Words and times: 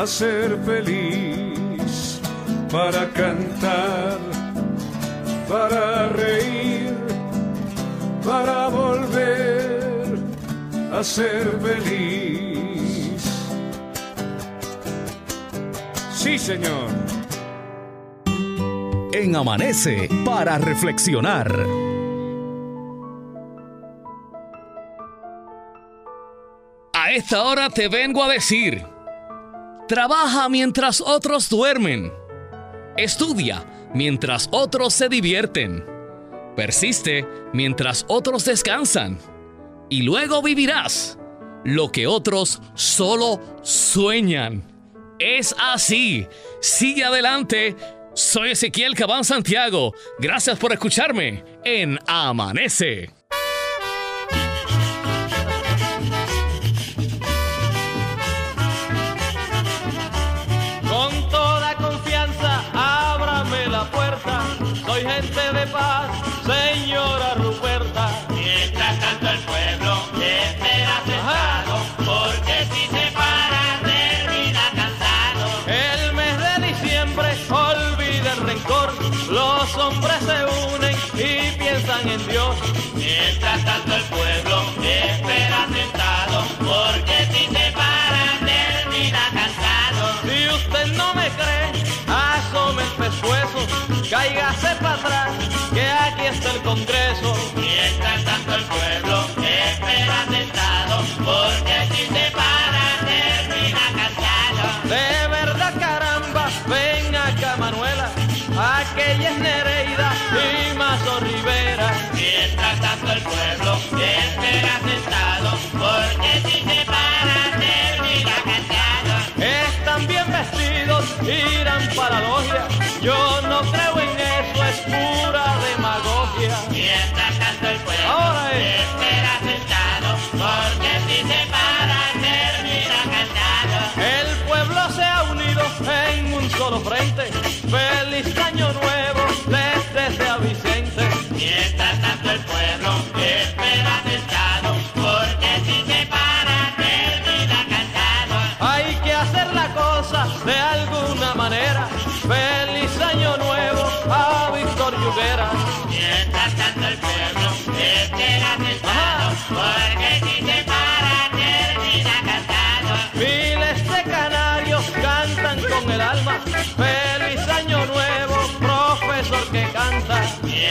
a 0.00 0.06
ser 0.06 0.56
feliz, 0.64 2.20
para 2.70 3.06
cantar, 3.10 4.18
para 5.46 6.08
reír 6.08 6.94
para 8.24 8.68
volver 8.68 10.18
a 10.92 11.02
ser 11.02 11.58
feliz. 11.60 13.22
Sí, 16.12 16.38
Señor. 16.38 16.88
En 19.12 19.36
Amanece 19.36 20.08
para 20.24 20.56
reflexionar. 20.58 21.50
A 26.92 27.12
esta 27.12 27.42
hora 27.42 27.68
te 27.68 27.88
vengo 27.88 28.22
a 28.22 28.28
decir 28.28 28.99
Trabaja 29.90 30.48
mientras 30.48 31.00
otros 31.00 31.48
duermen. 31.48 32.12
Estudia 32.96 33.88
mientras 33.92 34.48
otros 34.52 34.94
se 34.94 35.08
divierten. 35.08 35.84
Persiste 36.54 37.26
mientras 37.52 38.04
otros 38.06 38.44
descansan. 38.44 39.18
Y 39.88 40.02
luego 40.02 40.42
vivirás 40.42 41.18
lo 41.64 41.90
que 41.90 42.06
otros 42.06 42.62
solo 42.74 43.40
sueñan. 43.62 44.62
Es 45.18 45.56
así. 45.58 46.24
Sigue 46.60 47.02
adelante. 47.02 47.74
Soy 48.14 48.52
Ezequiel 48.52 48.94
Cabán 48.94 49.24
Santiago. 49.24 49.92
Gracias 50.20 50.56
por 50.56 50.72
escucharme 50.72 51.42
en 51.64 51.98
Amanece. 52.06 53.10
El 83.86 84.02
pueblo 84.04 84.62
espera 84.82 85.66
sentado, 85.72 86.44
porque 86.58 87.26
si 87.32 87.44
se 87.46 87.72
para 87.72 88.24
termina 88.44 89.22
cansado. 89.32 90.02
Si 90.22 90.48
usted 90.48 90.86
no 90.96 91.14
me 91.14 91.28
cree, 91.30 91.72
asome 92.06 92.82
el 92.82 92.90
pescuezo, 92.90 93.60
cáigase 94.10 94.74
para 94.80 94.94
atrás, 94.94 95.32
que 95.72 95.82
aquí 95.82 96.26
está 96.26 96.52
el 96.52 96.62
Congreso. 96.62 97.69
Yo 123.02 123.40
no 123.42 123.60
creo 123.72 123.98
en 123.98 124.18
eso, 124.20 124.64
es 124.64 124.80
pura 124.80 125.56
demagogia. 125.68 126.58
Mientras 126.70 127.38
tanto 127.38 127.68
el 127.68 127.78
pueblo 127.78 128.08
Ahora 128.08 128.52
es. 128.52 128.80
espera 128.80 129.34
sentado, 129.40 130.08
porque 130.32 130.90
si 131.06 131.16
se 131.22 131.40
para 131.50 132.00
termina 132.20 133.00
cansado. 133.14 133.78
El 133.96 134.28
pueblo 134.48 134.90
se 134.94 135.02
ha 135.02 135.22
unido 135.24 135.62
en 136.04 136.34
un 136.34 136.50
solo 136.50 136.80
frente. 136.80 137.24
Feliz 137.70 138.36
año 138.38 138.72
nuevo, 138.72 139.22
les 139.48 139.94
desea 139.94 140.36
Vicente. 140.38 141.08
Mientras 141.30 142.00
tanto 142.02 142.30
el 142.30 142.40
pueblo 142.40 142.90
espera 143.16 144.02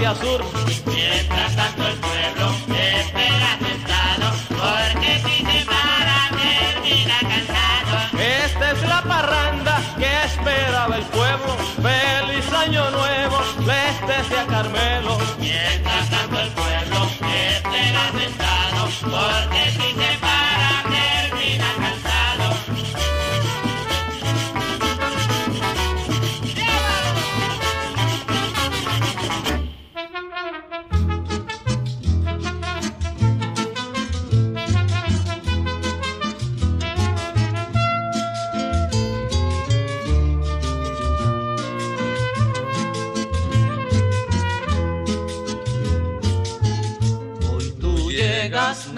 Mientras 0.00 1.56
tanto 1.56 1.86
el 1.86 1.94
pueblo 1.98 2.50
espera 2.74 3.58
sentado, 3.60 4.32
porque 4.48 5.20
si 5.26 5.44
se 5.44 5.66
para 5.66 6.30
termina 6.40 7.18
cansado. 7.20 8.18
Esta 8.18 8.70
es 8.70 8.82
la 8.88 9.02
parranda 9.02 9.78
que 9.98 10.24
esperaba 10.24 10.96
el 10.96 11.04
pueblo. 11.04 11.54
¡Feliz 11.82 12.50
año 12.50 12.90
nuevo 12.92 13.42
les 13.66 14.00
desea 14.08 14.46
Carmelo! 14.46 15.18
Mientras 15.38 16.08
tanto 16.08 16.40
el 16.40 16.48
pueblo 16.48 17.06
espera 17.20 18.04
sentado, 18.18 18.88
porque 19.02 19.70
si 19.72 19.88
se 20.00 20.18
para 20.18 20.39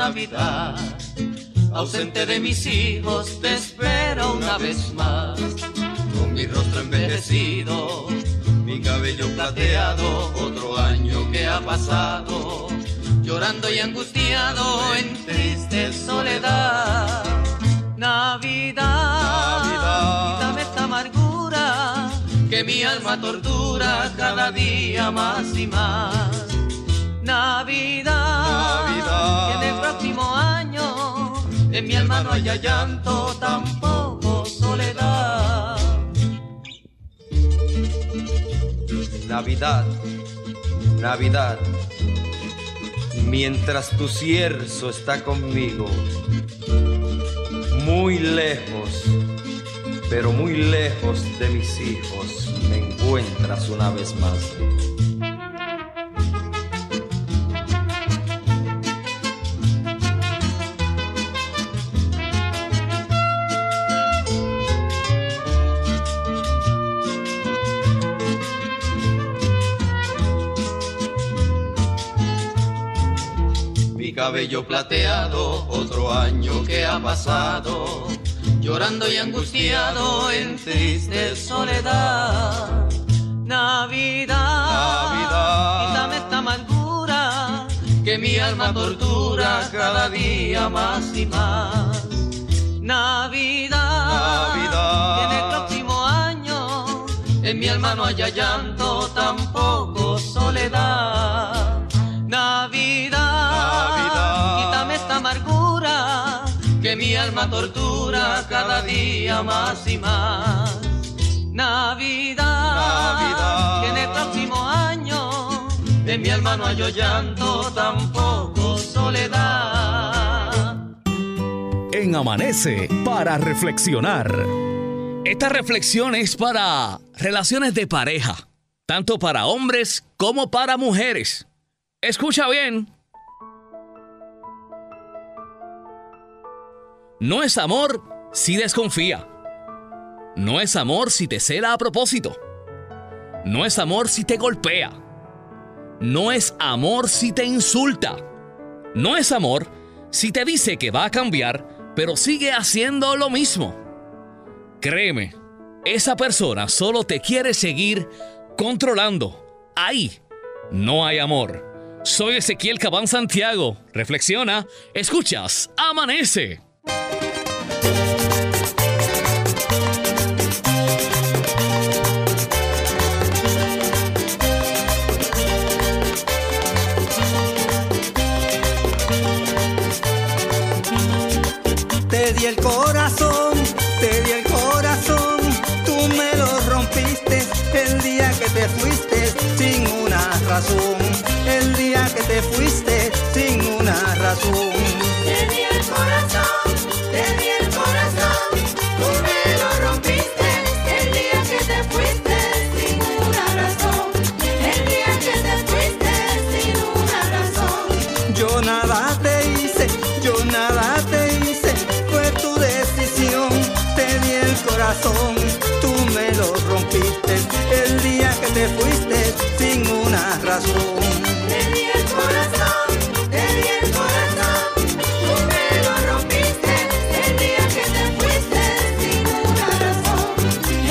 Navidad, 0.05 0.75
ausente 1.73 2.27
de 2.27 2.41
mis 2.41 2.67
hijos, 2.67 3.41
te 3.41 3.55
espero 3.55 4.33
una 4.33 4.59
vez 4.59 4.93
más. 4.95 5.39
Con 6.19 6.35
mi 6.35 6.45
rostro 6.45 6.81
envejecido, 6.81 8.09
mi 8.65 8.81
cabello 8.81 9.29
plateado, 9.37 10.33
otro 10.45 10.77
año 10.77 11.31
que 11.31 11.47
ha 11.47 11.61
pasado, 11.61 12.67
llorando 13.23 13.73
y 13.73 13.79
angustiado 13.79 14.65
en 14.97 15.25
triste 15.25 15.93
soledad. 15.93 17.23
Navidad, 17.97 19.63
quítame 19.63 20.63
esta 20.63 20.83
amargura 20.83 22.11
que 22.51 22.65
mi 22.65 22.83
alma 22.83 23.21
tortura 23.21 24.13
cada 24.17 24.51
día 24.51 25.13
más 25.13 25.57
y 25.57 25.69
más. 25.69 26.52
Navidad, 27.23 28.87
en 29.55 29.63
el 29.69 29.81
próximo 29.81 30.35
año 30.35 30.53
en 31.73 31.87
mi 31.87 31.95
alma 31.95 32.23
no 32.23 32.33
haya 32.33 32.57
llanto, 32.57 33.35
tampoco 33.41 34.45
soledad. 34.45 35.79
Navidad, 39.27 39.87
Navidad, 41.01 41.59
mientras 43.25 43.89
tu 43.97 44.07
cierzo 44.07 44.91
está 44.91 45.25
conmigo, 45.25 45.87
muy 47.87 48.19
lejos, 48.19 49.05
pero 50.11 50.33
muy 50.33 50.55
lejos 50.55 51.23
de 51.39 51.49
mis 51.49 51.81
hijos, 51.81 52.53
me 52.69 52.79
encuentras 52.79 53.71
una 53.71 53.89
vez 53.91 54.15
más. 54.17 54.92
Cabello 74.33 74.67
plateado, 74.67 75.69
otro 75.69 76.11
año 76.11 76.65
que 76.65 76.87
ha 76.87 76.99
pasado, 76.99 78.09
llorando 78.61 79.07
y 79.13 79.19
angustiado 79.19 80.31
en 80.31 80.57
triste 80.57 81.37
soledad. 81.37 82.89
Navidad, 83.45 84.37
Navidad. 84.73 85.87
quítame 85.87 86.17
esta 86.17 86.39
amargura 86.39 87.69
que 88.03 88.17
mi 88.17 88.39
alma 88.39 88.73
tortura 88.73 89.69
cada 89.71 90.09
día 90.09 90.71
más 90.71 91.15
y 91.15 91.27
más. 91.27 92.07
Navidad, 92.81 94.55
en 95.25 95.31
el 95.31 95.45
próximo 95.51 96.07
año 96.07 97.07
en 97.43 97.59
mi 97.59 97.69
alma 97.69 97.95
no 97.95 98.07
haya 98.07 98.31
llanto, 98.31 99.09
tampoco 99.09 100.17
soledad. 100.19 101.52
Alma 107.23 107.49
tortura 107.49 108.45
cada 108.49 108.83
día 108.83 109.43
más 109.43 109.87
y 109.87 109.97
más. 109.99 110.81
Navidad, 111.53 112.75
Navidad. 112.75 113.83
que 113.83 113.89
en 113.91 113.97
el 113.97 114.11
próximo 114.11 114.69
año 114.69 115.69
en 116.07 116.23
mi 116.23 116.31
alma 116.31 116.57
no 116.57 116.67
haya 116.67 116.91
llanto, 116.91 117.71
tampoco 117.75 118.77
soledad. 118.77 120.53
En 121.93 122.17
Amanece 122.17 122.89
para 123.05 123.39
reflexionar. 123.39 124.45
Esta 125.25 125.49
reflexión 125.49 126.17
es 126.17 126.35
para 126.35 126.99
relaciones 127.17 127.75
de 127.75 127.87
pareja, 127.87 128.49
tanto 128.87 129.21
para 129.21 129.47
hombres 129.47 130.03
como 130.17 130.51
para 130.51 130.77
mujeres. 130.77 131.47
Escucha 132.01 132.49
bien. 132.49 132.89
No 137.23 137.45
es 137.45 137.57
amor 137.57 138.03
si 138.33 138.57
desconfía. 138.57 139.29
No 140.35 140.61
es 140.61 140.75
amor 140.75 141.13
si 141.13 141.29
te 141.29 141.39
cela 141.39 141.73
a 141.73 141.79
propósito. 141.79 142.37
No 143.45 143.65
es 143.65 143.79
amor 143.79 144.09
si 144.09 144.25
te 144.25 144.39
golpea. 144.39 144.91
No 146.01 146.33
es 146.33 146.53
amor 146.59 147.09
si 147.09 147.31
te 147.31 147.45
insulta. 147.45 148.17
No 148.97 149.17
es 149.17 149.31
amor 149.31 149.69
si 150.11 150.33
te 150.33 150.45
dice 150.45 150.79
que 150.79 150.91
va 150.91 151.05
a 151.05 151.11
cambiar, 151.13 151.93
pero 151.95 152.17
sigue 152.17 152.51
haciendo 152.51 153.15
lo 153.15 153.31
mismo. 153.31 153.73
Créeme, 154.81 155.33
esa 155.85 156.17
persona 156.17 156.67
solo 156.67 157.05
te 157.05 157.21
quiere 157.21 157.55
seguir 157.55 158.09
controlando. 158.59 159.71
Ahí 159.77 160.11
no 160.73 161.07
hay 161.07 161.21
amor. 161.21 162.01
Soy 162.03 162.39
Ezequiel 162.39 162.81
Cabán 162.81 163.07
Santiago. 163.07 163.77
Reflexiona, 163.93 164.67
escuchas, 164.93 165.71
amanece. 165.77 166.72
Fuiste 218.79 219.35
sin 219.59 219.87
una 219.87 220.39
razón. 220.45 221.01
Te 221.49 221.59
di 221.73 221.85
el 221.95 222.05
corazón, 222.17 222.89
te 223.31 223.45
di 223.57 223.69
el 223.81 223.91
corazón, 223.91 224.71
tú 225.23 225.33
me 225.51 225.65
lo 225.85 225.95
rompiste 226.11 226.75
el 227.25 227.33
día 227.39 227.65
que 227.75 227.85
te 227.95 228.05
fuiste 228.19 228.63
sin 229.01 229.23
una 229.51 229.69
razón, 229.85 230.35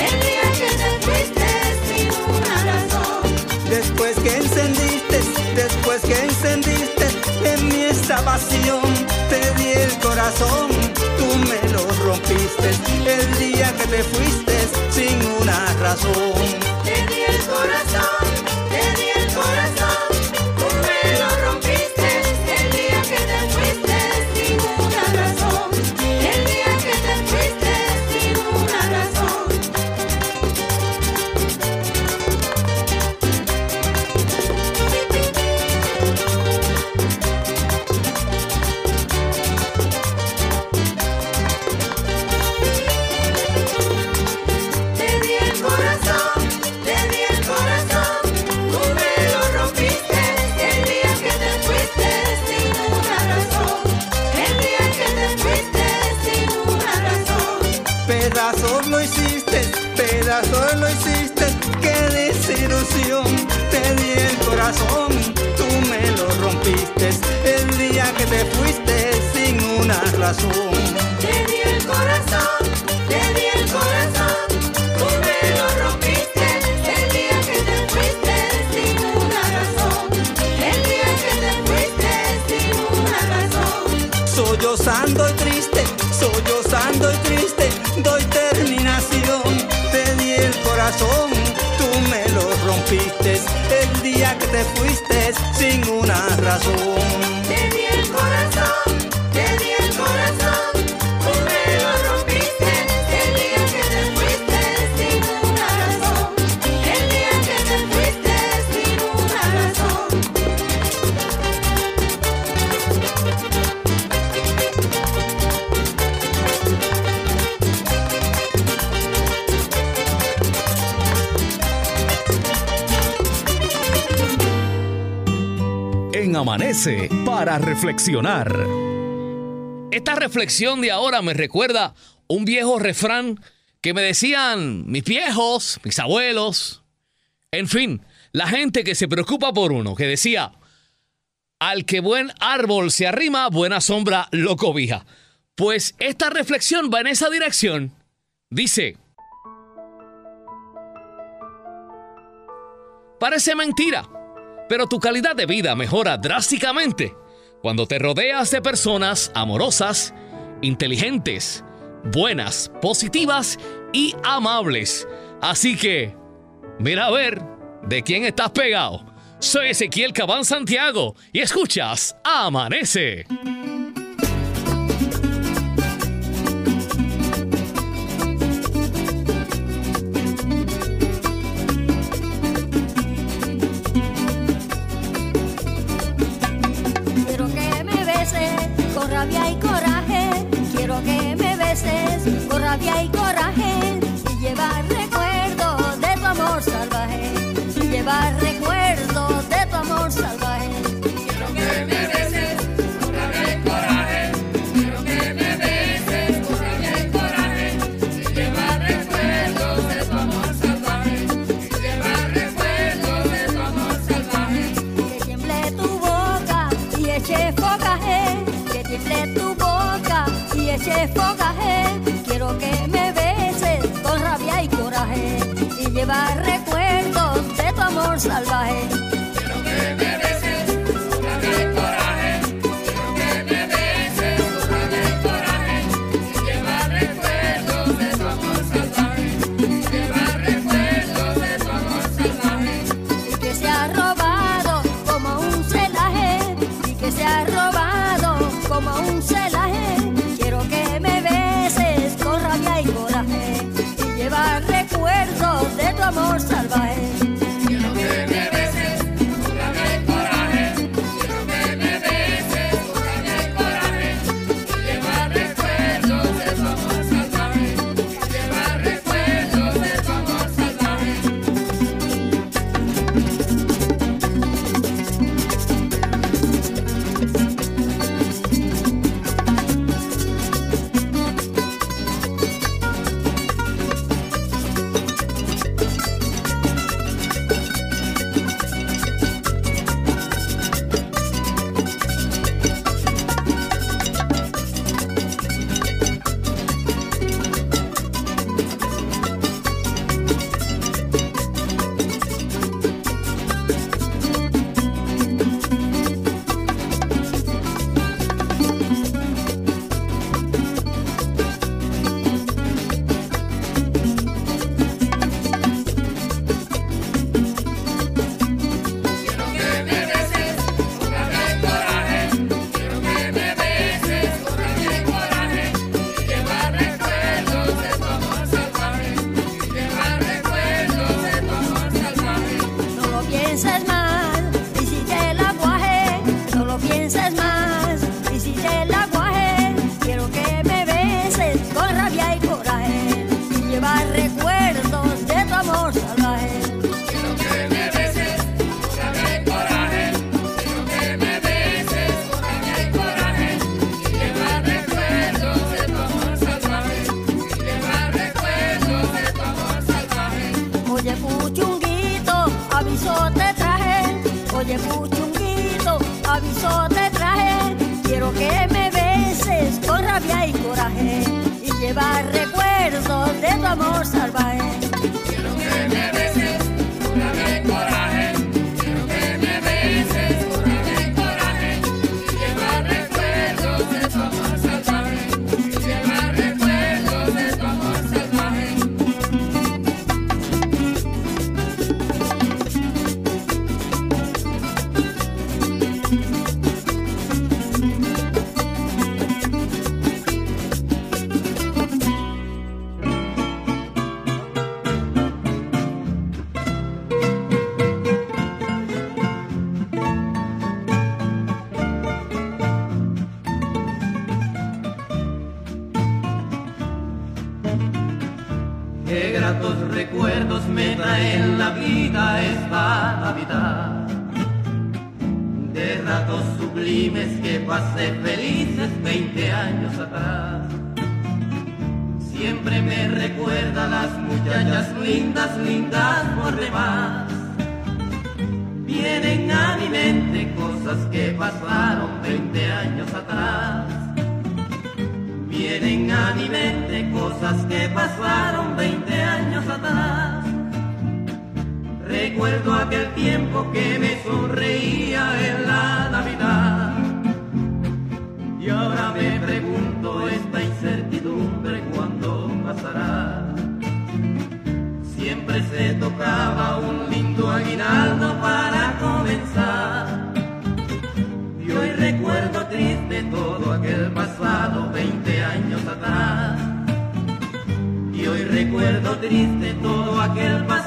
el 0.08 0.16
día 0.26 0.46
que 0.58 0.70
te 0.80 0.90
fuiste 1.04 1.48
sin 1.86 2.08
una 2.36 2.54
razón. 2.70 3.22
Después 3.68 4.14
que 4.20 4.36
encendiste, 4.36 5.20
después 5.54 6.00
que 6.02 6.16
encendiste 6.24 7.06
en 7.44 7.68
mí 7.68 7.84
esa 7.84 8.24
pasión, 8.24 8.82
te 9.28 9.40
di 9.56 9.72
el 9.72 9.92
corazón, 9.98 10.68
tú 11.18 11.26
me 11.48 11.60
lo 11.72 11.84
rompiste 12.04 12.70
el 13.06 13.38
día 13.38 13.72
que 13.76 13.86
te 13.86 14.02
fuiste 14.04 14.52
sin 14.90 15.18
una 15.40 15.74
razón. 15.80 16.71
reflexionar. 127.72 128.66
Esta 129.92 130.14
reflexión 130.14 130.82
de 130.82 130.90
ahora 130.90 131.22
me 131.22 131.32
recuerda 131.32 131.94
un 132.26 132.44
viejo 132.44 132.78
refrán 132.78 133.40
que 133.80 133.94
me 133.94 134.02
decían 134.02 134.84
mis 134.90 135.04
viejos, 135.04 135.80
mis 135.82 135.98
abuelos, 135.98 136.82
en 137.50 137.68
fin, 137.68 138.02
la 138.32 138.46
gente 138.46 138.84
que 138.84 138.94
se 138.94 139.08
preocupa 139.08 139.54
por 139.54 139.72
uno, 139.72 139.94
que 139.94 140.06
decía, 140.06 140.52
al 141.60 141.86
que 141.86 142.00
buen 142.00 142.30
árbol 142.40 142.90
se 142.90 143.06
arrima, 143.06 143.48
buena 143.48 143.80
sombra 143.80 144.28
lo 144.32 144.56
cobija. 144.56 145.06
Pues 145.54 145.94
esta 145.98 146.28
reflexión 146.28 146.90
va 146.92 147.00
en 147.00 147.06
esa 147.06 147.30
dirección. 147.30 147.94
Dice, 148.50 148.98
parece 153.18 153.54
mentira, 153.54 154.06
pero 154.68 154.86
tu 154.88 155.00
calidad 155.00 155.34
de 155.34 155.46
vida 155.46 155.74
mejora 155.74 156.18
drásticamente 156.18 157.14
cuando 157.62 157.86
te 157.86 158.00
rodeas 158.00 158.50
de 158.50 158.60
personas 158.60 159.30
amorosas, 159.36 160.12
inteligentes, 160.62 161.64
buenas, 162.12 162.72
positivas 162.82 163.56
y 163.92 164.16
amables. 164.24 165.06
Así 165.40 165.76
que, 165.76 166.16
mira 166.80 167.06
a 167.06 167.12
ver 167.12 167.40
de 167.84 168.02
quién 168.02 168.24
estás 168.24 168.50
pegado. 168.50 169.06
Soy 169.38 169.68
Ezequiel 169.68 170.12
Cabán 170.12 170.44
Santiago 170.44 171.14
y 171.32 171.38
escuchas 171.38 172.16
Amanece. 172.24 173.26
veces 191.72 192.44
con 192.50 192.60
rabia 192.60 193.02
y 193.02 193.08
coraje 193.08 193.98
y 194.30 194.40
llevar 194.42 194.84
recuerdos 194.88 196.00
de 196.00 196.14
tu 196.16 196.26
amor 196.26 196.62
salvaje 196.62 197.32
y 197.76 197.88
llevar 197.88 198.38
Oye, 360.92 361.14
cuchunguito, 361.14 362.52
aviso 362.70 363.14
te 363.32 363.54
traje. 363.54 364.22
Oye, 364.54 364.76
cuchunguito, 364.76 365.98
aviso 366.28 366.86
te 366.90 367.10
traje. 367.10 367.76
Quiero 368.02 368.30
que 368.34 368.68
me 368.70 368.90
beses 368.90 369.80
con 369.86 370.04
rabia 370.04 370.48
y 370.48 370.52
coraje. 370.52 371.24
Y 371.62 371.72
llevar 371.80 372.26
recuerdos 372.26 373.40
de 373.40 373.58
tu 373.58 373.66
amor 373.66 374.04
salvaje. 374.04 375.21
Recuerdo 478.72 479.18
triste 479.18 479.74
todo 479.82 480.18
aquel 480.18 480.64
pasado 480.64 480.81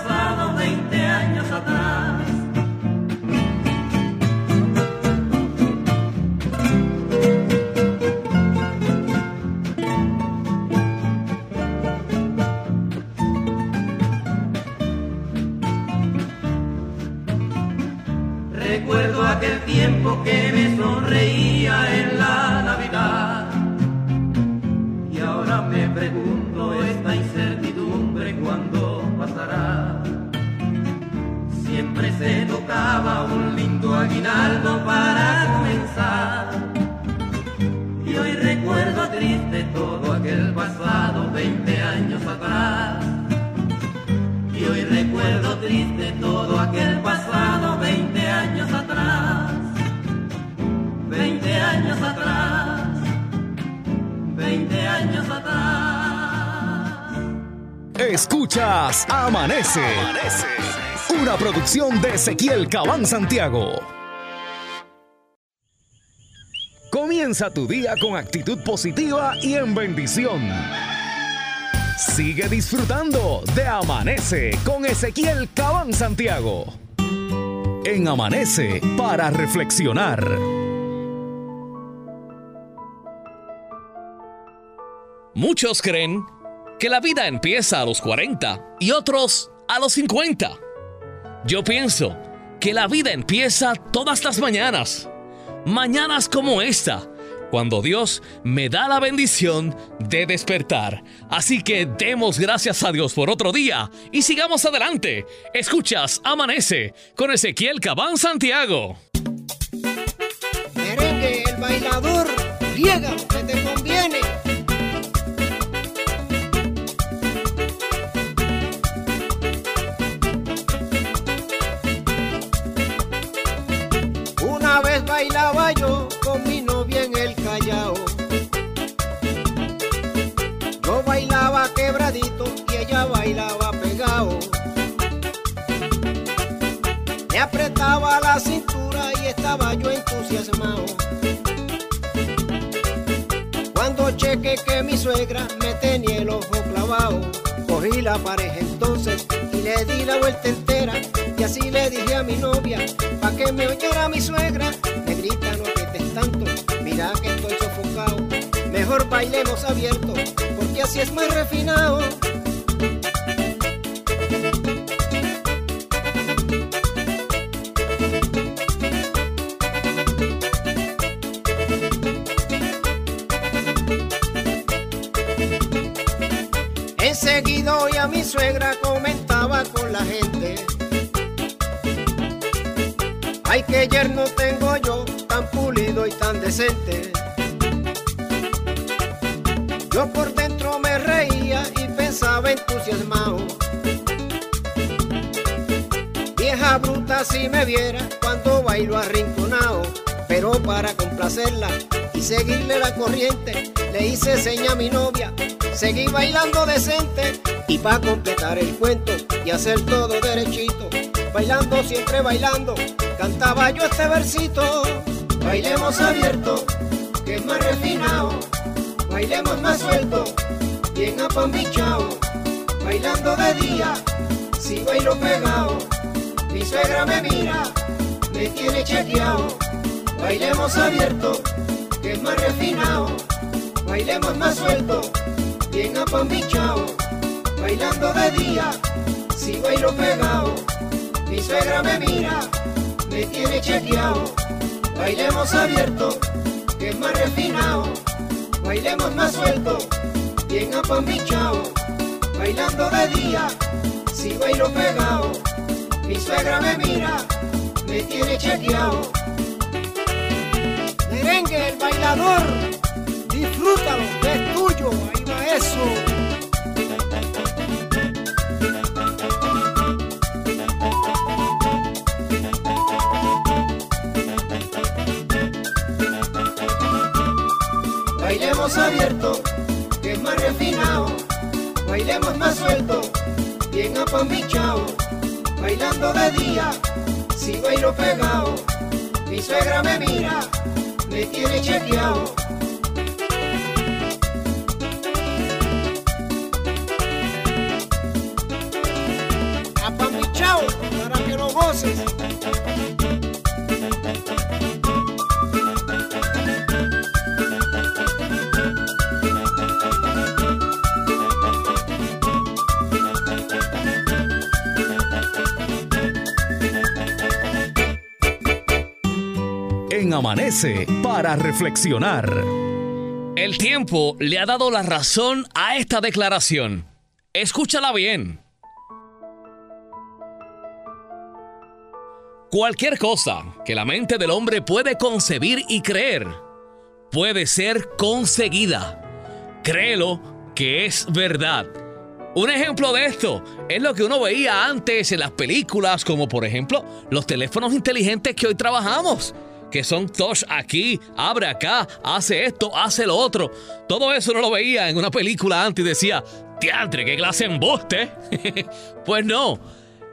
Una 61.22 61.36
producción 61.36 62.02
de 62.02 62.16
Ezequiel 62.16 62.70
Cabán 62.70 63.06
Santiago. 63.06 63.74
Comienza 66.90 67.50
tu 67.50 67.68
día 67.68 67.96
con 68.00 68.16
actitud 68.16 68.64
positiva 68.64 69.34
y 69.42 69.56
en 69.56 69.76
bendición. 69.76 70.50
Sigue 71.98 72.48
disfrutando 72.48 73.44
de 73.54 73.68
Amanece 73.68 74.58
con 74.64 74.86
Ezequiel 74.86 75.50
Cabán 75.54 75.92
Santiago. 75.92 76.66
En 77.84 78.08
Amanece 78.08 78.80
para 78.98 79.30
reflexionar. 79.30 80.26
Muchos 85.34 85.82
creen 85.82 86.26
que 86.80 86.88
la 86.88 87.02
vida 87.02 87.28
empieza 87.28 87.82
a 87.82 87.86
los 87.86 88.00
40 88.00 88.78
y 88.80 88.92
otros 88.92 89.52
a 89.68 89.80
los 89.80 89.94
50. 89.94 90.60
Yo 91.46 91.64
pienso 91.64 92.18
que 92.60 92.74
la 92.74 92.88
vida 92.88 93.12
empieza 93.12 93.74
todas 93.76 94.24
las 94.24 94.40
mañanas. 94.40 95.10
Mañanas 95.66 96.30
como 96.30 96.62
esta, 96.62 97.08
cuando 97.52 97.82
Dios 97.82 98.22
me 98.44 98.70
da 98.70 98.88
la 98.88 99.00
bendición 99.00 99.76
de 100.00 100.26
despertar. 100.26 101.04
Así 101.30 101.62
que 101.62 101.86
demos 101.86 102.40
gracias 102.40 102.84
a 102.84 102.92
Dios 102.92 103.14
por 103.14 103.30
otro 103.30 103.52
día 103.52 103.90
y 104.12 104.22
sigamos 104.22 104.66
adelante. 104.66 105.26
Escuchas 105.54 106.22
Amanece 106.24 106.94
con 107.16 107.32
Ezequiel 107.32 107.80
Cabán 107.80 108.18
Santiago. 108.18 108.98
Bailaba 125.16 125.72
yo 125.72 126.10
con 126.26 126.44
mi 126.44 126.60
novia 126.62 127.04
en 127.04 127.16
el 127.16 127.36
Callao. 127.36 127.94
Yo 130.84 131.04
bailaba 131.04 131.70
quebradito 131.74 132.44
y 132.70 132.76
ella 132.76 133.06
bailaba 133.06 133.72
pegado. 133.72 134.38
Le 137.32 137.40
apretaba 137.40 138.20
la 138.20 138.38
cintura 138.42 139.04
y 139.22 139.28
estaba 139.28 139.74
yo 139.76 139.90
entusiasmado. 139.90 140.86
Cuando 143.74 144.12
cheque 144.18 144.56
que 144.68 144.84
mi 144.84 144.98
suegra 144.98 145.48
me 145.62 145.76
tenía 145.76 146.18
el 146.24 146.30
ojo 146.30 146.58
clavado, 146.74 147.22
cogí 147.70 148.02
la 148.02 148.18
pareja 148.18 148.60
entonces 148.60 149.26
le 149.66 149.84
di 149.86 150.06
la 150.06 150.18
vuelta 150.20 150.48
entera. 150.48 150.94
Y 151.38 151.44
así 151.44 151.72
le 151.72 151.90
dije 151.90 152.14
a 152.14 152.22
mi 152.22 152.36
novia, 152.36 152.86
pa' 153.20 153.32
que 153.32 153.52
me 153.52 153.68
oyera 153.68 154.08
mi 154.08 154.22
suegra. 154.22 154.70
Negrita, 155.08 155.58
no 155.58 155.64
quites 155.76 156.14
tanto, 156.14 156.46
mira 156.84 157.12
que 157.22 157.30
estoy 157.34 157.58
sofocado. 157.58 158.18
Mejor 158.72 159.10
bailemos 159.10 159.64
abierto, 159.64 160.14
porque 160.56 160.84
así 160.84 161.00
es 161.00 161.12
más 161.12 161.34
refinado. 161.34 162.00
Enseguida 177.00 177.78
hoy 177.80 177.98
a 177.98 178.08
mi 178.08 178.24
suegra 178.24 178.75
Yerno 183.96 184.26
tengo 184.26 184.76
yo, 184.76 185.06
tan 185.26 185.50
pulido 185.52 186.06
y 186.06 186.12
tan 186.12 186.42
decente. 186.42 187.14
Yo 189.90 190.12
por 190.12 190.34
dentro 190.34 190.80
me 190.80 190.98
reía 190.98 191.64
y 191.82 191.88
pensaba 191.96 192.52
entusiasmado. 192.52 193.38
Vieja 196.36 196.78
bruta 196.80 197.24
si 197.24 197.48
me 197.48 197.64
viera 197.64 198.02
cuando 198.22 198.64
bailo 198.64 198.98
arrinconado. 198.98 199.84
Pero 200.28 200.52
para 200.62 200.94
complacerla 200.94 201.70
y 202.14 202.22
seguirle 202.22 202.80
la 202.80 202.94
corriente, 202.96 203.72
le 203.94 204.08
hice 204.08 204.38
seña 204.38 204.74
a 204.74 204.76
mi 204.76 204.90
novia. 204.90 205.32
Seguí 205.74 206.08
bailando 206.08 206.66
decente 206.66 207.40
y 207.70 207.78
para 207.78 208.02
completar 208.02 208.58
el 208.58 208.76
cuento 208.76 209.14
y 209.46 209.52
hacer 209.52 209.80
todo 209.86 210.20
derechito. 210.20 210.90
Bailando, 211.36 211.84
siempre 211.84 212.22
bailando, 212.22 212.76
cantaba 213.18 213.70
yo 213.70 213.84
este 213.84 214.08
versito. 214.08 214.84
Bailemos 215.44 216.00
abierto, 216.00 216.66
que 217.26 217.36
es 217.36 217.46
más 217.46 217.60
refinado. 217.60 218.40
Bailemos 219.10 219.62
más 219.62 219.82
suelto, 219.82 220.24
bien 220.94 221.20
apambichao. 221.20 222.08
Bailando 222.86 223.36
de 223.36 223.54
día, 223.56 223.94
si 224.58 224.80
bailo 224.80 225.20
pegado. 225.20 225.78
Mi 226.54 226.64
suegra 226.64 227.06
me 227.06 227.22
mira, 227.24 227.64
me 228.32 228.48
tiene 228.48 228.86
chequeado. 228.86 229.58
Bailemos 230.18 230.78
abierto, 230.78 231.42
que 232.02 232.14
es 232.14 232.22
más 232.22 232.40
refinado. 232.40 233.08
Bailemos 233.86 234.38
más 234.38 234.56
suelto, 234.56 235.02
bien 235.70 235.98
apambichao. 235.98 236.86
Bailando 237.60 238.14
de 238.14 238.32
día, 238.32 238.72
si 239.36 239.60
bailo 239.60 239.94
pegado. 239.98 240.56
Mi 241.36 241.42
suegra 241.42 241.84
me 241.84 242.00
mira, 242.00 242.40
me 243.10 243.26
tiene 243.26 243.60
chequeado. 243.60 244.24
Bailemos 244.96 245.54
abierto, 245.54 246.18
que 246.80 246.92
es 246.92 246.98
más 246.98 247.12
refinado. 247.12 247.92
Bailemos 248.64 249.14
más 249.16 249.34
suelto, 249.34 249.78
bien 250.48 250.74
apambichao. 250.74 251.62
Bailando 252.38 252.90
de 252.90 253.08
día, 253.10 253.50
si 254.14 254.38
bailo 254.38 254.72
pegado. 254.72 255.34
Mi 256.08 256.16
suegra 256.16 256.62
me 256.62 256.78
mira, 256.78 257.18
me 257.86 258.02
tiene 258.04 258.38
chequeado. 258.38 259.02
Oye, 261.12 261.68
el 261.68 261.78
bailador, 261.78 262.44
disfrútalo, 263.30 264.04
es 264.24 264.54
tuyo, 264.56 264.90
ahí 265.14 265.24
va 265.26 265.46
eso. 265.54 266.25
Bailemos 278.66 278.94
abierto, 278.94 279.42
es 280.02 280.22
más 280.24 280.42
refinado. 280.42 281.06
Bailemos 281.88 282.36
más 282.36 282.56
suelto, 282.56 283.00
bien 283.72 283.96
apambichao. 283.96 284.88
Bailando 285.62 286.12
de 286.14 286.32
día, 286.32 286.72
si 287.38 287.58
bailo 287.62 287.94
pegado. 287.94 288.56
Mi 289.30 289.40
suegra 289.40 289.84
me 289.84 290.00
mira, 290.00 290.40
me 291.10 291.28
tiene 291.28 291.62
chequeado. 291.62 292.34
Apambichao, 299.86 300.62
para 301.04 301.24
que 301.24 301.38
lo 301.38 301.50
goces. 301.50 302.25
Amanece 320.16 320.88
para 321.04 321.36
reflexionar. 321.36 322.34
El 323.36 323.58
tiempo 323.58 324.16
le 324.18 324.40
ha 324.40 324.46
dado 324.46 324.72
la 324.72 324.82
razón 324.82 325.46
a 325.54 325.76
esta 325.76 326.00
declaración. 326.00 326.86
Escúchala 327.34 327.92
bien. 327.92 328.40
Cualquier 332.50 332.98
cosa 332.98 333.44
que 333.66 333.76
la 333.76 333.84
mente 333.84 334.18
del 334.18 334.32
hombre 334.32 334.62
puede 334.62 334.98
concebir 334.98 335.66
y 335.68 335.82
creer 335.82 336.28
puede 337.12 337.46
ser 337.46 337.90
conseguida. 337.98 339.02
Créelo 339.64 340.22
que 340.56 340.86
es 340.86 341.08
verdad. 341.12 341.66
Un 342.36 342.50
ejemplo 342.50 342.94
de 342.94 343.06
esto 343.06 343.44
es 343.68 343.82
lo 343.82 343.94
que 343.94 344.04
uno 344.04 344.22
veía 344.22 344.66
antes 344.66 345.12
en 345.12 345.20
las 345.20 345.32
películas, 345.32 346.06
como 346.06 346.30
por 346.30 346.46
ejemplo 346.46 346.86
los 347.10 347.28
teléfonos 347.28 347.74
inteligentes 347.74 348.36
que 348.36 348.48
hoy 348.48 348.56
trabajamos, 348.56 349.34
que 349.72 349.84
son 349.84 350.08
touch 350.10 350.44
aquí, 350.48 351.00
abre 351.18 351.48
acá, 351.48 351.88
hace 352.04 352.46
esto, 352.46 352.76
hace 352.76 353.06
lo 353.06 353.16
otro. 353.16 353.52
Todo 353.88 354.14
eso 354.14 354.34
no 354.34 354.42
lo 354.42 354.52
veía 354.52 354.90
en 354.90 354.98
una 354.98 355.12
película 355.12 355.66
antes 355.66 355.86
y 355.86 355.88
decía, 355.88 356.24
diantre, 356.60 357.06
qué 357.06 357.16
clase 357.16 357.46
embuste. 357.46 358.12
pues 359.06 359.26
no. 359.26 359.60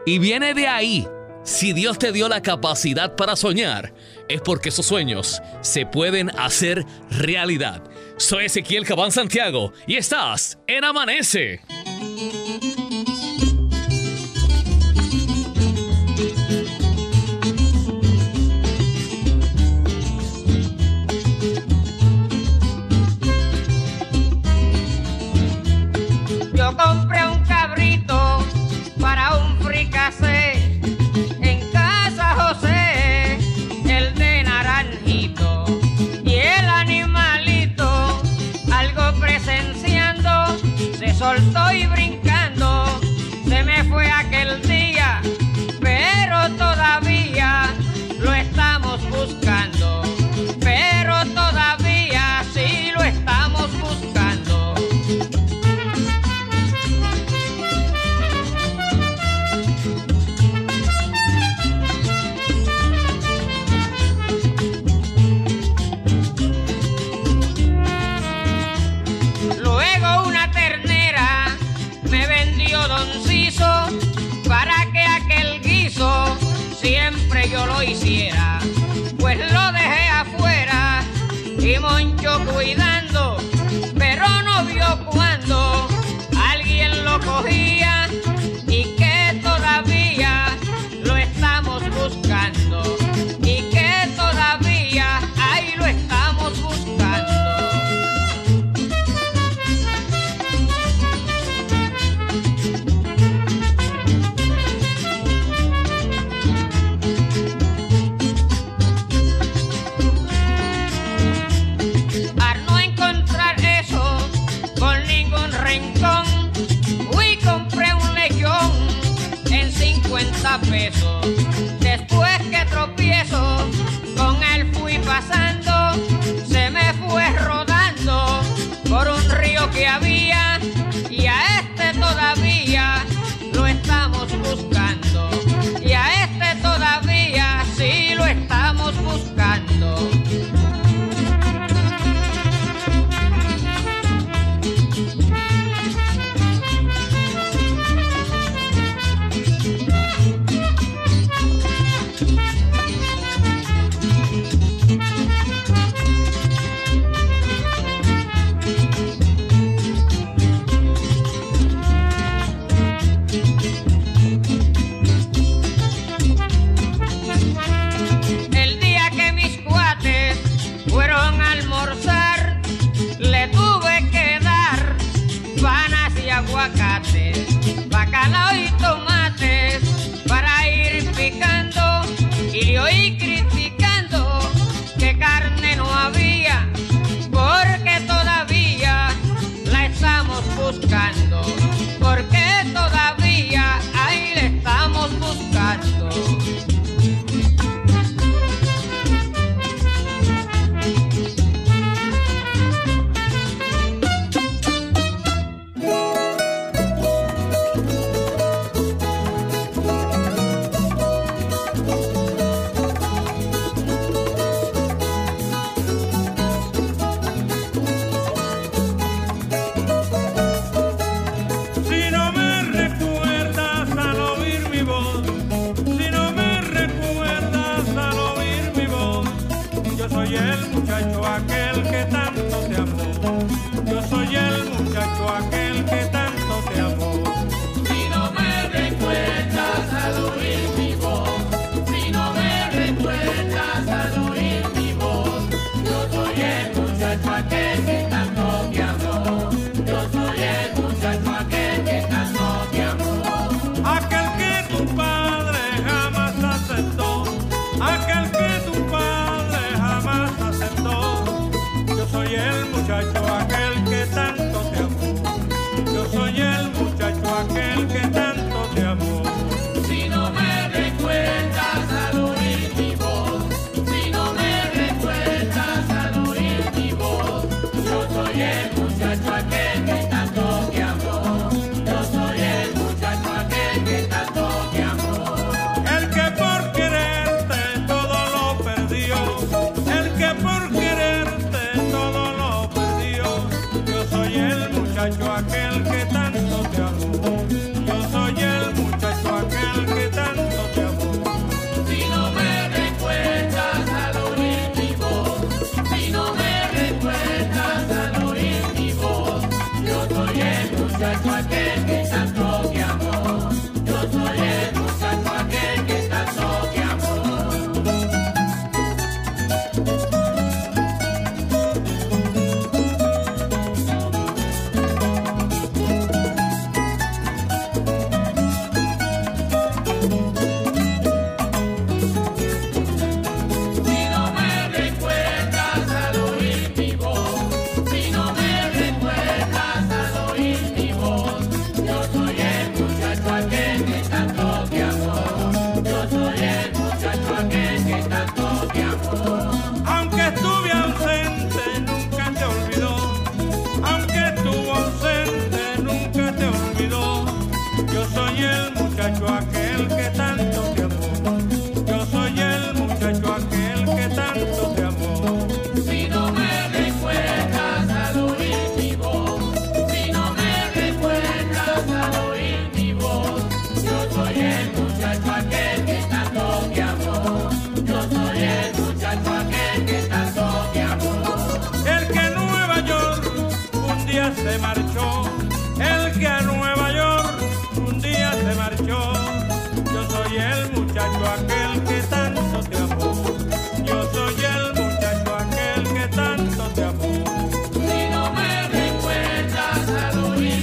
Y 0.06 0.18
viene 0.18 0.54
de 0.54 0.66
ahí. 0.66 1.06
Si 1.44 1.72
Dios 1.72 1.98
te 1.98 2.12
dio 2.12 2.28
la 2.28 2.40
capacidad 2.40 3.16
para 3.16 3.34
soñar, 3.34 3.92
es 4.28 4.40
porque 4.40 4.68
esos 4.68 4.86
sueños 4.86 5.42
se 5.60 5.86
pueden 5.86 6.30
hacer 6.38 6.84
realidad. 7.10 7.82
Soy 8.16 8.44
Ezequiel 8.44 8.86
Cabán 8.86 9.10
Santiago 9.10 9.72
y 9.86 9.96
estás 9.96 10.58
en 10.68 10.84
Amanece. 10.84 11.60
Hiciera. 77.85 78.62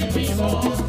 people 0.08 0.79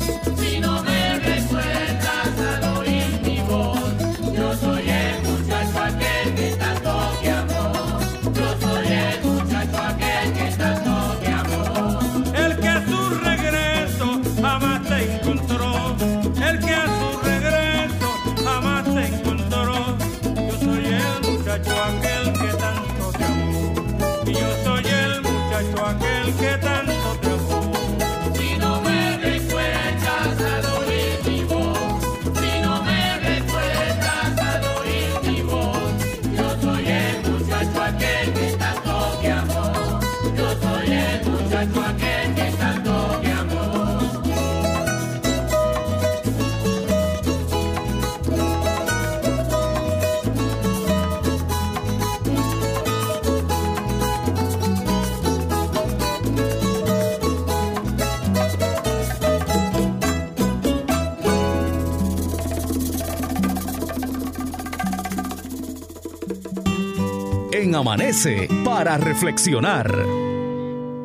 amanece 67.82 68.48
para 68.64 68.96
reflexionar. 68.98 69.92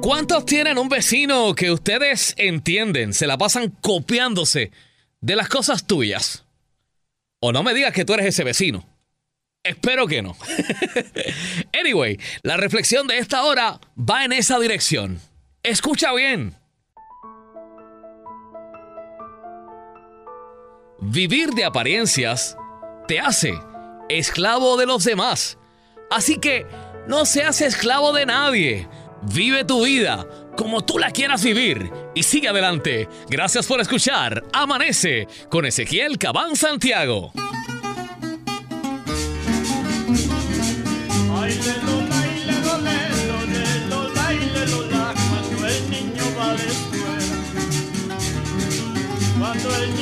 ¿Cuántos 0.03 0.45
tienen 0.45 0.77
un 0.77 0.91
vecino 0.91 1.55
que 1.55 1.71
ustedes 1.71 2.35
entienden, 2.37 3.15
se 3.15 3.27
la 3.27 3.39
pasan 3.39 3.71
copiándose 3.81 4.71
de 5.23 5.37
las 5.37 5.49
cosas 5.49 5.87
tuyas? 5.87 6.45
O 7.41 7.51
no 7.51 7.63
me 7.63 7.73
digas 7.73 7.95
que 7.95 8.05
tú 8.05 8.13
eres 8.13 8.27
ese 8.27 8.45
vecino. 8.45 8.87
Espero 9.65 10.07
que 10.07 10.21
no. 10.21 10.37
anyway, 11.81 12.21
la 12.43 12.59
reflexión 12.59 13.07
de 13.07 13.19
esta 13.19 13.43
hora 13.45 13.81
va 13.99 14.27
en 14.27 14.33
esa 14.33 14.59
dirección. 14.59 15.19
Escucha 15.63 16.13
bien. 16.13 16.55
Vivir 21.01 21.51
de 21.51 21.65
apariencias 21.65 22.57
te 23.09 23.19
hace 23.19 23.55
esclavo 24.11 24.77
de 24.77 24.87
los 24.87 25.05
demás 25.05 25.59
Así 26.11 26.39
que 26.39 26.67
no 27.09 27.25
seas 27.25 27.61
esclavo 27.61 28.13
de 28.13 28.27
nadie. 28.27 28.89
Vive 29.23 29.65
tu 29.65 29.85
vida 29.85 30.27
como 30.57 30.85
tú 30.85 30.99
la 30.99 31.11
quieras 31.11 31.45
vivir 31.45 31.91
y 32.15 32.23
sigue 32.23 32.49
adelante. 32.49 33.09
Gracias 33.29 33.67
por 33.67 33.81
escuchar. 33.81 34.43
Amanece 34.53 35.29
con 35.51 35.67
Ezequiel 35.67 36.19
Cabán 36.19 36.57
Santiago. 36.57 37.33
Cuando 49.39 49.77
el 49.77 49.96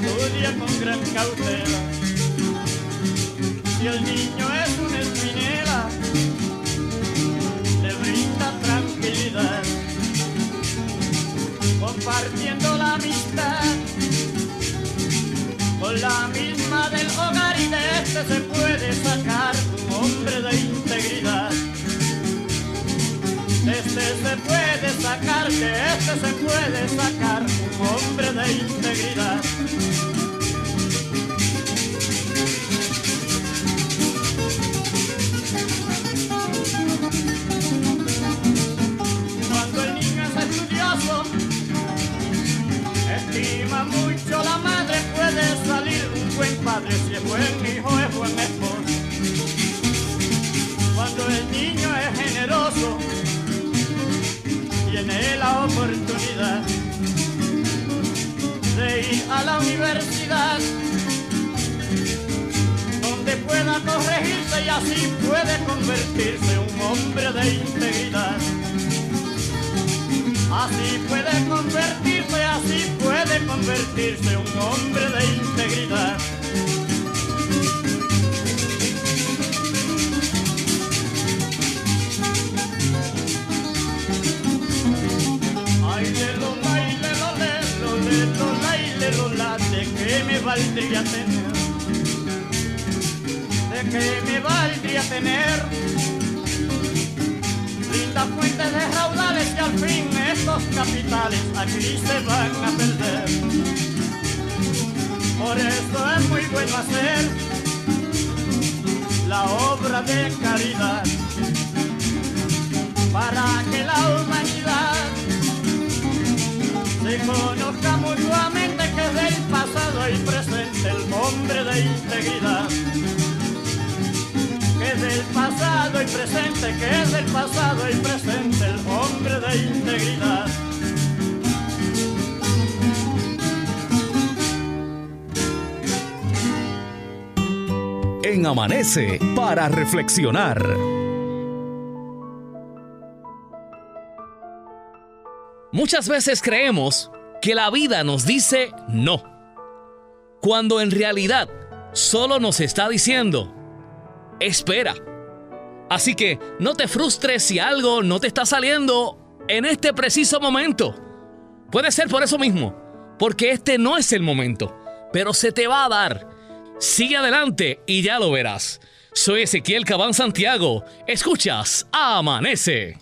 estudia 0.00 0.54
con 0.58 0.80
gran 0.80 1.00
cautela. 1.12 1.80
Si 3.78 3.86
el 3.86 4.04
niño 4.04 4.46
es 4.64 4.78
una 4.78 5.00
espinela, 5.00 5.88
le 7.82 7.94
brinda 7.94 8.52
tranquilidad, 8.62 9.62
compartiendo 11.80 12.76
la 12.76 12.94
amistad 12.94 13.64
con 15.80 16.00
la 16.00 16.28
misma 16.28 16.90
del 16.90 17.08
hogar 17.10 17.60
y 17.60 17.68
de 17.68 18.02
este 18.02 18.24
se 18.24 18.40
puede 18.40 18.92
sacar 18.92 19.54
un 19.76 19.94
hombre 19.94 20.42
de 20.42 20.56
integridad. 20.56 21.47
Este 23.68 24.00
se 24.00 24.36
puede 24.48 25.02
sacar, 25.02 25.48
que 25.48 25.70
este 25.92 26.14
se 26.14 26.32
puede 26.42 26.88
sacar, 26.88 27.42
un 27.42 27.86
hombre 27.86 28.32
de 28.32 28.52
integridad. 28.52 29.40
Cuando 39.50 39.84
el 39.84 39.94
niño 39.94 40.22
es 40.24 40.36
estudioso, 40.44 41.24
estima 43.16 43.84
mucho 43.84 44.42
la 44.44 44.58
madre, 44.58 44.96
puede 45.14 45.66
salir 45.66 46.10
un 46.16 46.36
buen 46.36 46.56
padre, 46.64 46.94
si 47.06 47.14
es 47.16 47.24
buen 47.24 47.66
hijo, 47.66 47.98
es 47.98 48.14
buen 48.14 48.38
esposo. 48.38 48.78
Cuando 50.94 51.28
el 51.28 51.50
niño 51.52 51.88
es 51.96 52.18
generoso, 52.18 52.98
tiene 55.04 55.36
la 55.36 55.64
oportunidad 55.64 56.60
de 58.76 59.00
ir 59.00 59.24
a 59.30 59.44
la 59.44 59.58
universidad 59.60 60.58
donde 63.00 63.36
pueda 63.36 63.80
corregirse 63.86 64.64
y 64.64 64.68
así 64.68 65.12
puede 65.24 65.64
convertirse 65.66 66.58
un 66.58 66.80
hombre 66.80 67.32
de 67.32 67.54
integridad. 67.54 68.36
Así 70.50 70.98
puede 71.08 71.48
convertirse, 71.48 72.44
así 72.44 72.92
puede 72.98 73.46
convertirse 73.46 74.36
un 74.36 74.58
hombre 74.58 75.10
de 75.10 75.24
integridad. 75.36 76.37
Me 90.28 90.38
valdría 90.40 91.02
tener, 91.04 91.52
de 93.72 93.80
qué 93.90 94.22
me 94.30 94.40
valdría 94.40 95.02
tener 95.08 95.64
lindas 97.92 98.28
fuentes 98.36 98.72
de 98.74 98.88
raudales 98.94 99.48
y 99.56 99.58
al 99.58 99.78
fin 99.78 100.04
estos 100.30 100.62
capitales 100.74 101.40
aquí 101.56 101.98
se 102.06 102.20
van 102.26 102.52
a 102.68 102.70
perder. 102.76 103.24
Por 105.42 105.56
eso 105.56 105.98
es 106.16 106.28
muy 106.28 106.44
bueno 106.52 106.76
hacer 106.76 107.30
la 109.28 109.44
obra 109.44 110.02
de 110.02 110.30
caridad 110.42 111.04
para 113.14 113.64
que 113.70 113.82
la 113.82 113.98
humanidad 114.20 114.94
se 117.02 117.18
conozca 117.20 117.96
mutuamente 117.96 118.84
que 118.94 119.08
del 119.20 119.34
pasado 119.44 119.87
y 120.10 120.18
presente 120.18 120.88
el 120.88 121.12
hombre 121.12 121.64
de 121.64 121.80
integridad 121.80 122.68
que 124.78 124.88
es 124.92 125.00
del 125.00 125.20
pasado 125.34 126.02
y 126.02 126.06
presente, 126.06 126.74
que 126.78 127.02
es 127.02 127.12
del 127.12 127.24
pasado 127.26 127.90
y 127.90 127.94
presente 127.96 128.64
el 128.64 128.78
hombre 128.86 129.40
de 129.40 129.56
integridad. 129.56 130.46
En 138.22 138.46
Amanece 138.46 139.18
para 139.34 139.68
reflexionar. 139.68 140.64
Muchas 145.72 146.08
veces 146.08 146.40
creemos 146.40 147.10
que 147.42 147.54
la 147.54 147.70
vida 147.70 148.04
nos 148.04 148.24
dice 148.26 148.72
no, 148.88 149.37
cuando 150.40 150.80
en 150.80 150.90
realidad 150.90 151.48
solo 151.92 152.38
nos 152.38 152.60
está 152.60 152.88
diciendo, 152.88 153.54
espera. 154.40 154.94
Así 155.90 156.14
que 156.14 156.38
no 156.58 156.74
te 156.74 156.86
frustres 156.86 157.42
si 157.42 157.58
algo 157.58 158.02
no 158.02 158.20
te 158.20 158.26
está 158.26 158.44
saliendo 158.44 159.18
en 159.48 159.64
este 159.64 159.92
preciso 159.94 160.40
momento. 160.40 160.94
Puede 161.70 161.90
ser 161.90 162.08
por 162.08 162.22
eso 162.22 162.38
mismo, 162.38 162.74
porque 163.18 163.50
este 163.50 163.78
no 163.78 163.96
es 163.96 164.12
el 164.12 164.22
momento, 164.22 164.76
pero 165.12 165.32
se 165.32 165.52
te 165.52 165.66
va 165.66 165.84
a 165.84 165.88
dar. 165.88 166.28
Sigue 166.78 167.16
adelante 167.16 167.80
y 167.86 168.02
ya 168.02 168.18
lo 168.18 168.30
verás. 168.30 168.80
Soy 169.12 169.42
Ezequiel 169.42 169.84
Cabán 169.84 170.14
Santiago. 170.14 170.84
Escuchas 171.06 171.86
Amanece. 171.92 172.98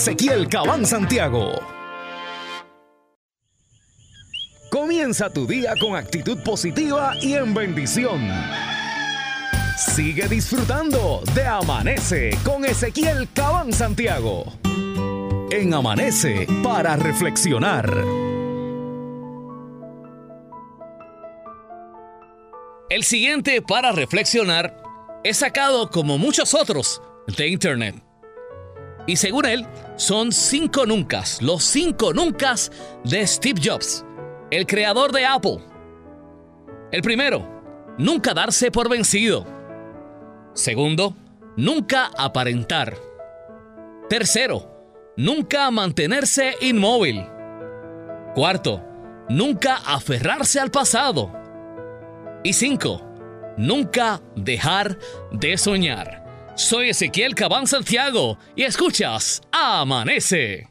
Ezequiel 0.00 0.48
Cabán 0.48 0.86
Santiago. 0.86 1.60
Comienza 4.70 5.30
tu 5.30 5.46
día 5.46 5.74
con 5.78 5.94
actitud 5.94 6.42
positiva 6.42 7.12
y 7.20 7.34
en 7.34 7.52
bendición. 7.52 8.26
Sigue 9.76 10.26
disfrutando 10.26 11.20
de 11.34 11.46
Amanece 11.46 12.30
con 12.42 12.64
Ezequiel 12.64 13.28
Cabán 13.34 13.74
Santiago. 13.74 14.46
En 15.50 15.74
Amanece 15.74 16.46
para 16.62 16.96
reflexionar. 16.96 17.94
El 22.88 23.04
siguiente 23.04 23.60
para 23.60 23.92
reflexionar 23.92 24.82
es 25.24 25.36
sacado 25.36 25.90
como 25.90 26.16
muchos 26.16 26.54
otros 26.54 27.02
de 27.36 27.48
Internet. 27.48 28.02
Y 29.06 29.16
según 29.16 29.44
él, 29.44 29.66
son 30.00 30.32
cinco 30.32 30.86
nuncas, 30.86 31.42
los 31.42 31.62
cinco 31.62 32.14
nuncas 32.14 32.72
de 33.04 33.26
Steve 33.26 33.60
Jobs, 33.62 34.02
el 34.50 34.66
creador 34.66 35.12
de 35.12 35.26
Apple. 35.26 35.58
El 36.90 37.02
primero, 37.02 37.46
nunca 37.98 38.32
darse 38.32 38.70
por 38.70 38.88
vencido. 38.88 39.46
Segundo, 40.54 41.14
nunca 41.58 42.10
aparentar. 42.16 42.96
Tercero, 44.08 45.12
nunca 45.18 45.70
mantenerse 45.70 46.54
inmóvil. 46.62 47.26
Cuarto, 48.34 48.82
nunca 49.28 49.76
aferrarse 49.86 50.60
al 50.60 50.70
pasado. 50.70 51.30
Y 52.42 52.54
cinco, 52.54 53.02
nunca 53.58 54.22
dejar 54.34 54.96
de 55.30 55.58
soñar. 55.58 56.19
Soy 56.60 56.90
Ezequiel 56.90 57.34
Cabán 57.34 57.66
Santiago 57.66 58.38
y 58.54 58.64
escuchas 58.64 59.40
Amanece. 59.50 60.68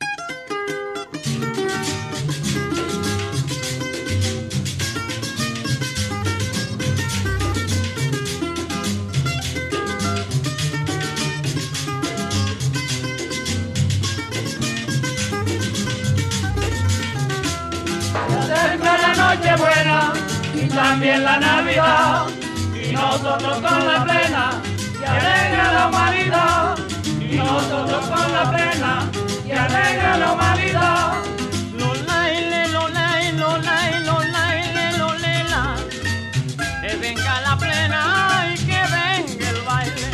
Noche 19.17 19.55
buena 19.57 20.13
y 20.53 20.67
también 20.69 21.23
la 21.23 21.39
Navidad. 21.39 22.27
Y 22.73 22.93
nosotros 22.93 23.57
con 23.57 23.87
la 23.87 24.03
plena 24.05 24.68
Y 25.79 27.35
nosotros 27.37 28.05
con 28.07 28.33
la 28.33 28.51
plena 28.51 29.09
que 29.45 29.53
alegra 29.53 30.17
la 30.17 30.33
humanidad. 30.33 31.13
Lolaile, 31.73 32.67
lolai, 32.67 33.31
lolai, 33.37 34.03
lolaile, 34.03 34.97
lolela. 34.97 35.75
Que 36.81 36.95
venga 36.97 37.41
la 37.41 37.57
plena 37.57 38.53
y 38.53 38.57
que 38.57 38.81
venga 38.97 39.49
el 39.49 39.61
baile. 39.61 40.09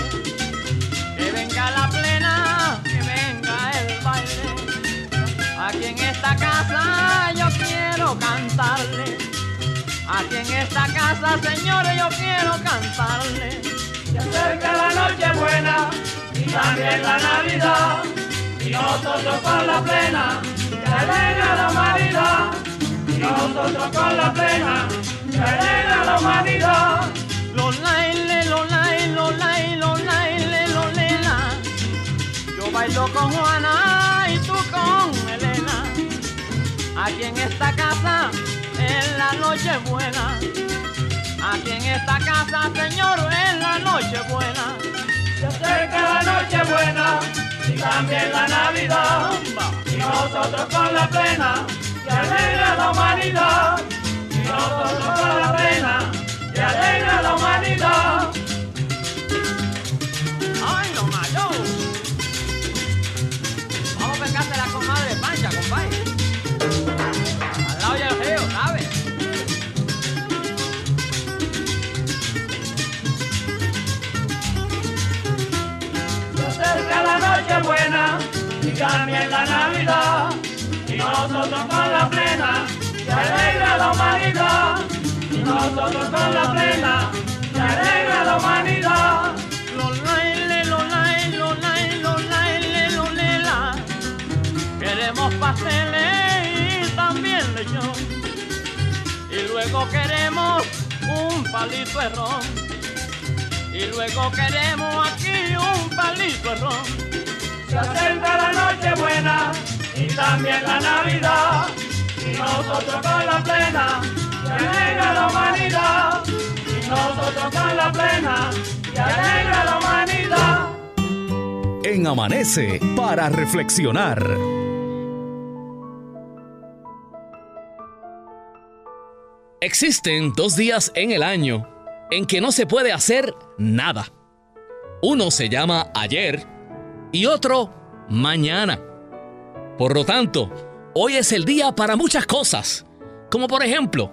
Que 1.18 1.32
venga 1.32 1.72
la 1.72 1.90
plena, 1.90 2.82
que 2.84 3.02
venga 3.02 3.72
el 3.80 4.04
baile. 4.04 4.48
Aquí 5.60 5.86
en 5.86 5.98
esta 5.98 6.36
casa 6.36 7.32
yo 7.34 7.48
quiero 7.66 8.20
cantarle. 8.20 9.18
Aquí 10.08 10.36
en 10.36 10.54
esta 10.54 10.86
casa, 10.94 11.40
señores, 11.42 11.98
yo 11.98 12.10
quiero 12.10 12.52
cantarle. 12.64 13.65
También 16.86 17.04
la 17.04 17.18
Navidad. 17.18 18.04
Y 18.60 18.70
nosotros 18.70 19.42
con 19.42 19.68
la 19.68 19.82
plena 19.82 20.42
que 20.70 20.92
alegra 20.92 21.56
la 21.56 21.70
humanidad. 21.70 22.52
Y 23.08 23.18
nosotros 23.18 23.96
con 23.96 24.18
la 24.18 24.34
plena 24.34 24.88
que 25.32 25.38
alegra 25.38 26.06
la 26.06 26.20
humanidad. 26.20 27.02
Lolaile, 27.54 28.46
lolai, 28.46 29.12
lolai, 29.14 29.76
lolaile, 29.78 30.68
lolela. 30.68 31.38
Yo 32.58 32.72
bailo 32.72 33.08
con 33.14 33.32
Juana 33.32 34.28
y 34.30 34.38
tú 34.40 34.56
con 34.72 35.30
Elena. 35.30 35.84
Aquí 37.04 37.24
en 37.24 37.38
esta 37.38 37.76
casa 37.76 38.32
es 38.80 39.18
la 39.18 39.34
noche 39.34 39.78
buena. 39.90 40.40
Aquí 41.52 41.72
en 41.72 41.84
esta 41.84 42.18
casa, 42.20 42.70
señor, 42.76 43.20
es 43.32 43.60
la 43.60 43.80
noche 43.80 44.20
buena. 44.30 44.76
Se 45.46 45.64
acerca 45.64 46.02
la 46.02 46.24
noche 46.24 46.58
buena 46.64 47.20
y 47.68 47.78
también 47.80 48.32
la 48.32 48.48
Navidad. 48.48 49.32
Y 49.86 49.98
nosotros 49.98 50.66
con 50.74 50.94
la 50.94 51.08
plena 51.08 51.68
que 52.04 52.12
alegra 52.12 52.76
la 52.76 52.92
humanidad. 52.92 53.82
Y 54.32 54.38
nosotros 54.48 55.20
con 55.20 55.42
la 55.42 55.56
plena 55.56 56.12
que 56.52 56.62
alegra 56.62 57.22
la 57.22 57.36
humanidad. 57.36 58.32
¡Ay, 60.68 60.92
lo 60.96 61.04
malo! 61.04 61.52
Vamos 64.00 64.18
a 64.18 64.24
pescarse 64.24 64.58
la 64.58 64.66
comadre 64.74 65.16
pancha, 65.22 65.50
compadre. 65.50 66.15
También 78.76 79.30
la 79.30 79.46
Navidad. 79.46 80.30
Y 80.88 80.98
nosotros 80.98 81.66
con 81.70 81.92
la 81.92 82.10
plena 82.10 82.66
que 83.06 83.12
alegra 83.12 83.78
la 83.78 83.92
humanidad. 83.92 84.76
Y 85.32 85.38
nosotros 85.38 86.10
con 86.10 86.34
la 86.34 86.52
plena 86.52 87.12
que 87.54 87.60
alegra 87.60 88.24
la 88.24 88.38
humanidad. 88.38 89.36
Queremos 94.80 95.34
pasteles 95.36 96.88
y 96.88 96.96
también 96.96 97.42
lechón. 97.56 97.92
Y 99.32 99.48
luego 99.48 99.88
queremos 99.90 100.64
un 101.02 101.44
palito 101.52 102.00
de 102.00 102.10
ron. 102.10 102.42
Y 103.74 103.86
luego 103.88 104.32
queremos 104.32 105.08
aquí 105.08 105.56
un 105.56 105.90
palito 105.96 106.50
de 106.50 106.56
ron. 106.56 107.15
Se 107.76 107.80
acerca 107.80 108.38
la 108.38 108.54
noche 108.54 109.02
buena 109.02 109.52
y 109.98 110.08
también 110.16 110.64
la 110.64 110.80
Navidad. 110.80 111.68
Y 112.26 112.38
nosotros 112.38 113.02
con 113.02 113.26
la 113.26 113.44
plena 113.44 114.02
que 114.46 114.52
alegra 114.54 115.14
la 115.14 115.28
humanidad. 115.28 116.24
Y 116.26 116.90
nosotros 116.90 117.54
con 117.54 117.76
la 117.76 117.92
plena 117.92 118.50
que 118.94 118.98
alegra 118.98 119.66
la 119.66 119.78
humanidad. 119.78 120.70
En 121.84 122.08
Amanece 122.08 122.80
para 122.96 123.28
reflexionar. 123.28 124.24
Existen 129.60 130.32
dos 130.32 130.56
días 130.56 130.94
en 130.96 131.12
el 131.12 131.24
año 131.24 131.68
en 132.10 132.26
que 132.26 132.40
no 132.40 132.54
se 132.54 132.66
puede 132.66 132.94
hacer 132.94 133.34
nada. 133.58 134.06
Uno 135.02 135.30
se 135.30 135.50
llama 135.50 135.92
ayer 135.94 136.55
y 137.12 137.26
otro 137.26 137.74
mañana. 138.10 138.80
Por 139.78 139.94
lo 139.94 140.06
tanto, 140.06 140.52
hoy 140.94 141.16
es 141.16 141.32
el 141.32 141.46
día 141.46 141.74
para 141.74 141.96
muchas 141.96 142.26
cosas, 142.26 142.86
como 143.30 143.48
por 143.48 143.64
ejemplo, 143.64 144.12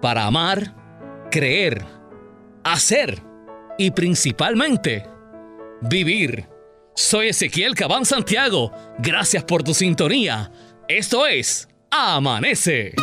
para 0.00 0.24
amar, 0.24 0.74
creer, 1.30 1.84
hacer 2.64 3.22
y 3.78 3.90
principalmente 3.90 5.06
vivir. 5.82 6.48
Soy 6.94 7.28
Ezequiel 7.28 7.74
Cabán 7.74 8.04
Santiago. 8.04 8.72
Gracias 8.98 9.44
por 9.44 9.62
tu 9.62 9.72
sintonía. 9.72 10.50
Esto 10.88 11.26
es 11.26 11.68
Amanece. 11.90 12.94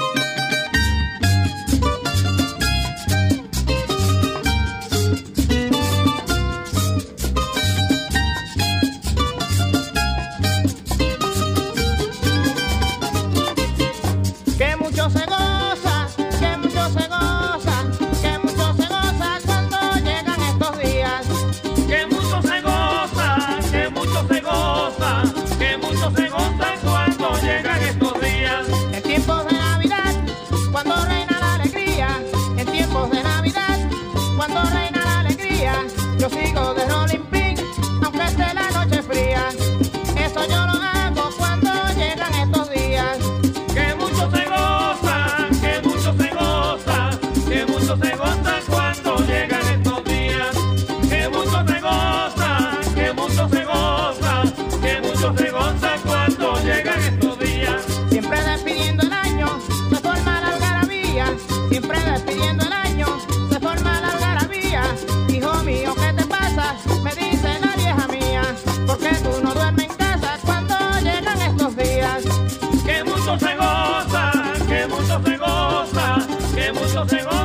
tenemos 76.66 76.95
Obregón. 76.95 77.45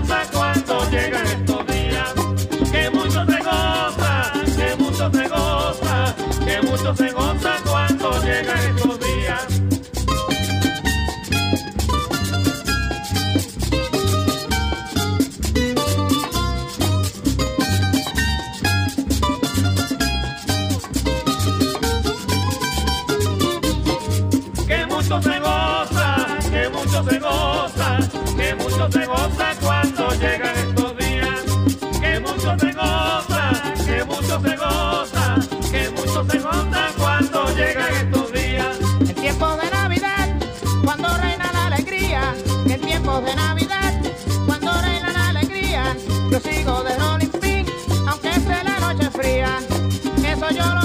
Se 34.43 34.57
goza, 34.57 35.37
que 35.71 35.91
mucho 35.91 36.25
se 36.31 36.39
goza 36.39 36.89
cuando 36.99 37.55
llegan 37.55 37.95
estos 37.95 38.33
días. 38.33 38.79
En 39.01 39.15
tiempos 39.15 39.61
de 39.61 39.71
Navidad, 39.71 40.29
cuando 40.85 41.09
reina 41.19 41.51
la 41.53 41.67
alegría, 41.67 42.35
en 42.67 42.81
tiempos 42.81 43.25
de 43.25 43.35
Navidad, 43.35 43.93
cuando 44.47 44.73
reina 44.81 45.13
la 45.13 45.29
alegría, 45.29 45.97
yo 46.31 46.41
sigo 46.41 46.83
de 46.83 46.97
Rolling 46.97 47.41
Pin, 47.41 47.67
aunque 48.09 48.31
esté 48.31 48.65
la 48.65 48.81
noche 48.81 49.11
fría, 49.11 49.59
eso 50.25 50.51
yo 50.51 50.65
lo 50.65 50.81